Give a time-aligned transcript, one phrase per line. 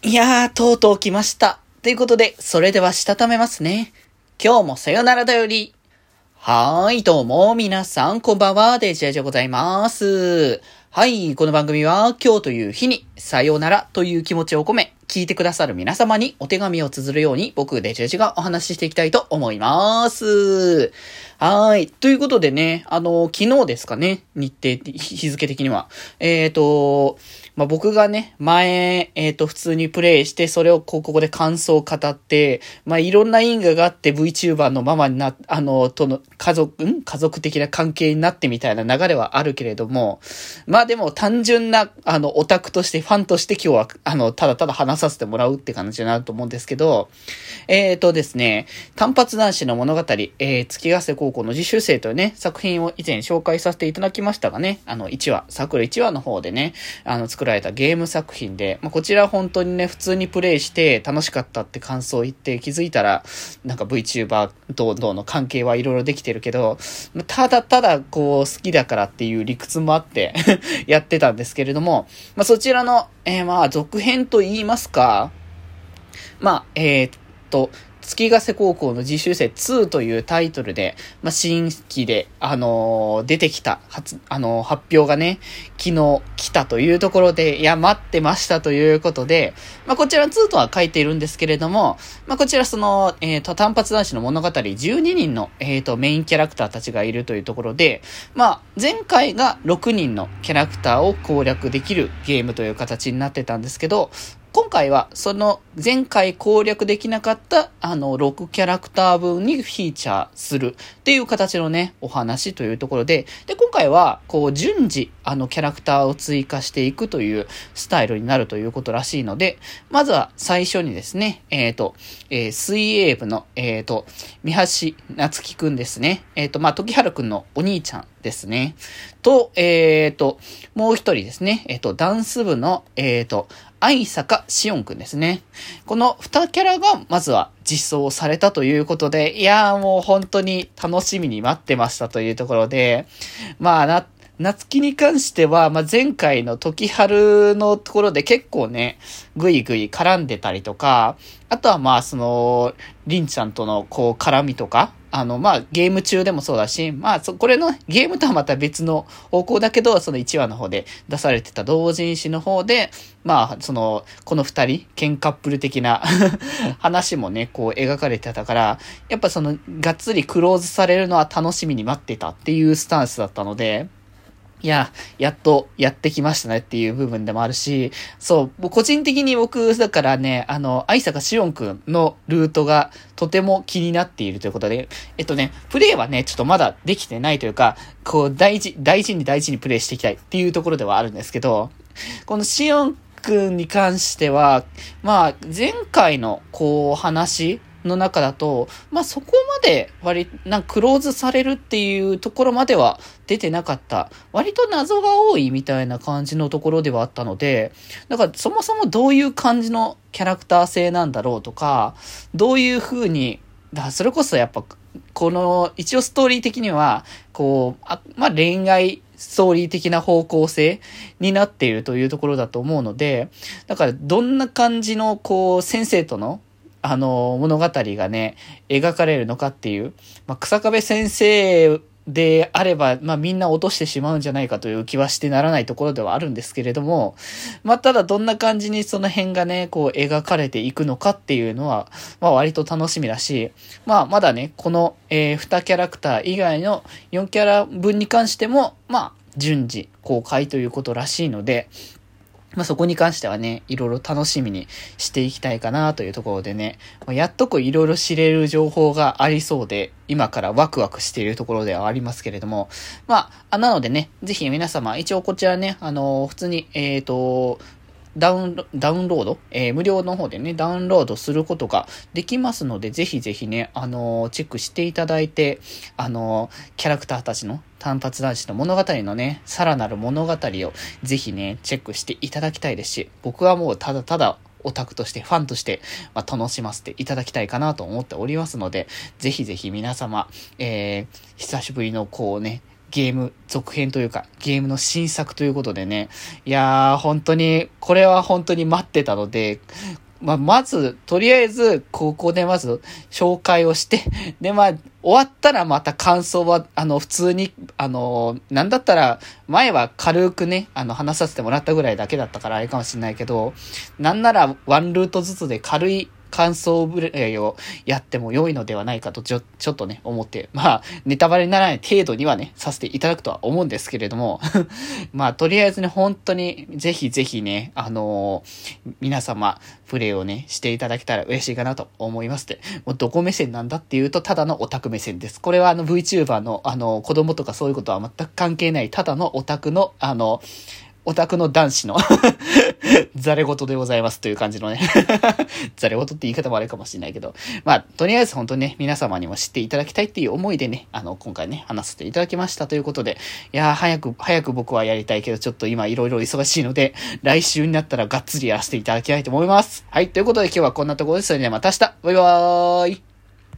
[0.00, 1.58] いやー、とうとう来ました。
[1.82, 3.92] ということで、それではしたためますね。
[4.42, 5.74] 今日もさよならだより。
[6.36, 10.60] はーい、どうも、皆さん、こんばんは、デジェジでございます。
[10.90, 20.92] はい、この番組は、今日という日に、さよならという気持ちを込め、聞いてくださる皆様にお手紙を綴るように、僕、デジェジがお話ししていきたいと思います。
[21.40, 21.86] はい。
[21.86, 25.88] ということでね、あの、昨日ですかね、日程、日付的には。
[26.18, 27.16] えっ、ー、と、
[27.54, 37.02] まあ、僕がね、前、えっ、ー、と、普通にプレイして、それをこうここで感想を語って、まあ、いろんな因果があって VTuber のママにな、あの、との家族、ん？
[37.02, 40.18] 家族的な関係になってみたいな流れはあるけれども、
[40.66, 47.08] まあでも単純な、あの、オタクとして、ファンとして今日は、あの、ただただ話させてもらうって感じになると思うんですけど、
[47.68, 63.24] えっ、ー、とですね、単発男子の物語、えー、月ヶ瀬高校の自習生というね、作品を以前紹介させていただきましたがね、あの、1話、桜1話の方でね、あの、作られたゲーム作品で、まあ、こちら本当にね、普通にプレイして楽しかったって感想を言って気づいたら、
[63.64, 66.78] なんか VTuber とどうの関係はいろいろできてるけど、
[67.26, 70.34] ただただこう好きだからっていう理屈もあって
[70.86, 72.06] やってたんですけれども、
[72.36, 75.30] まあ、そちらの、えー、まあ、続編と言いますか、
[76.40, 77.10] まあ、えー、っ
[77.50, 77.70] と、
[78.08, 85.40] 月ヶ瀬高校の実習生2というタイトルで、まあ、新規で、あのー、出てきた、発、あのー、発表がね、
[85.76, 89.52] 昨日来たというところで、いや、待ってましたということで、
[89.86, 98.00] まあ、こちら2とは書いているんですけれども、まあ、こちらその、えっ、ー、と、単発男子の物語12人の、えっ、と、メインキャラクターたちがいるというところで、
[98.34, 104.10] まあ、前回が6人のキャラクターを攻略できるゲームという形になってたんですけど、
[104.52, 119.58] 今回はその前回攻略できなかったあの6キャラクター分にフィーチャーするっていう形のね、お話というところで、で、今回はこう順次あのキャラクターを追加していくというスタイルになるということらしいので、
[119.90, 121.94] まずは最初にですね、えっ、ー、と、
[122.30, 124.06] えー、水泳部の、えっ、ー、と、
[124.42, 126.24] 三橋夏樹くんですね。
[126.34, 128.74] えっ、と、まあ、時原くんのお兄ちゃんですね。
[129.22, 130.38] と、えっ、と、
[130.74, 131.64] もう一人ですね。
[131.68, 133.48] えっ、と、ダンス部の、えっ、と、
[133.80, 135.42] 愛坂しおんくんですね。
[135.86, 143.06] この二キャラが、まずは実装されたということで、いやーもう本当に楽しみに待ってましたというところで、
[143.60, 144.06] まあな、
[144.38, 148.98] 夏希に関しては、まあ、前回の時春のところで結構ね、
[149.36, 151.16] ぐいぐい絡んでたりとか、
[151.48, 152.74] あとはまあ、その、
[153.06, 162.90] りんちゃんとのこう絡みとか、あの、まあ、ゲーム中でもそうだし、まあ、そ、これのゲームとはまた別の方向だけど、その1話の方で出されてた同人誌の方で、
[163.24, 166.02] まあ、その、この二人、ケンカップル的な
[166.78, 173.88] 話もね、こう描かれてたから、やっぱその、がっつりクローズされるのは楽しみに待ってたっていうスタンスだったので、
[174.60, 191.70] いや、やっとやってきましたねっていう部分でもあるし、そう、個人的に僕、だからね、あの、愛坂しおんくんのルートがとても気になっているということで、えっとね、プレイはね、ちょっとまだできてないというか、こう、大事、大事に大事にプレイしていきたいっていうところではあるんですけど、
[192.26, 194.64] このしおんくんに関しては、
[195.02, 199.32] まあ、前回の、こう、話、の中だと、まあ、そこ
[199.62, 204.10] まで割、なんクローズされるっていうところまでは出てなかった。
[204.32, 207.72] 割と謎が多いみたいな感じのところではあったので、
[208.08, 211.94] だからそもそもどういう感じのキャラクター性なんだろうとか、
[212.34, 213.40] どういう風に、
[213.72, 214.64] だそれこそやっぱ、
[215.12, 220.80] この、一応ストーリー的には、こう、あまあ、恋愛ストーリー的な方向性
[221.20, 223.28] になっているというところだと思うので、
[223.66, 226.40] だからどんな感じの、こう、先生との
[226.90, 228.36] あの、物語がね、
[228.68, 229.92] 描かれるのかっていう、
[230.26, 237.14] まあ、草壁先生であれば、まあ、みんな落としてしまうんじゃないかという気はしてならないところではあるんですけれども、
[237.62, 241.88] まあ、ただどんな感じにその辺がね、こう描かれていくのかっていうのは、
[242.20, 243.52] まあ、割と楽しみだし、
[243.84, 246.82] まあ、まだね、この、えー、2キャラクター以外の
[247.12, 251.68] 4キャラ分に関しても、まあ、順次公開ということらしいので、
[252.54, 256.78] まあ、そこに関してはね、いろいろ楽しみにしていきたいかなというところでね、
[257.08, 262.68] やっとこういろいろ知れる情報がありそうで、今からワクワクしているところではありますけれども、
[263.06, 267.58] まあ、なのでね、ぜひ皆様、一応こちらね、あの普通に、えっ、ー、と、
[268.18, 275.60] ダウンロ、ダウンロード、えー、無料の方でね、ダウンロードすることができますので、ぜひぜひね、あのー、チェックしていただいて、
[275.96, 280.72] あのー、キャラクターたちの単発男子の物語のね、さらなる物語を
[281.02, 285.80] ぜひね、チェックしていただきたいですし、僕はもうただただオタクとして、ファンとして、
[286.14, 288.88] まあ、楽しませていただきたいかなと思っておりますので、
[289.18, 290.28] ぜひぜひ皆様、
[290.58, 296.08] えー、久しぶりのこうね、ゲーム続編というか、ゲームの新作ということでね。
[296.44, 299.60] いやー、本当に、これは本当に待ってたので、
[300.20, 302.80] まあ、まず、とりあえず、ここでまず、
[303.10, 304.02] 紹介をして、
[304.40, 313.52] で、まあ、終わったらまた感想は、あの、普通に、あの、なんだったら、前は軽くね、あの、話させてもらったぐらいだけだったからあれかもしれないけど、
[313.98, 316.08] なんなら、ワンルートずつで軽い
[316.38, 324.40] 感想ブレイをやっても良いのではないかとちょ、ちょっとね、思って、まあ、ネタバレにならない程度にはね、させていただくとは思うんですけれども、
[325.12, 335.40] まあ、とりあえずね、本当に、ぜひぜひね、あのー、皆様、プレイをね、していただけたら嬉しいかなと思いますで、もうどこ目線なんだっていうと、ただのオタク目線です。
[335.40, 340.40] これはあの VTuber の、あの、子供とかそういうことは全く関係ない、ただのオタクの、あの、
[341.08, 341.96] オタクの男子の
[343.16, 344.80] ザレ言でございますという感じのね
[345.76, 347.34] ザレ言って言い方もあれかもしれないけど。
[347.64, 353.18] まあ、とりあえず本当にね、皆様にも知っていただきたいっていう思いでね、あの、今回ね、話させていただきましたということで、
[353.52, 359.84] いやー、早く、早く僕はやりたいけど、ちょっと今いろいろ忙しいので、来週になったらがっつりやらせていただきたいと思います。
[359.90, 361.28] はい、ということで今日はこんなところです。
[361.28, 363.07] それではまた明日バイバーイ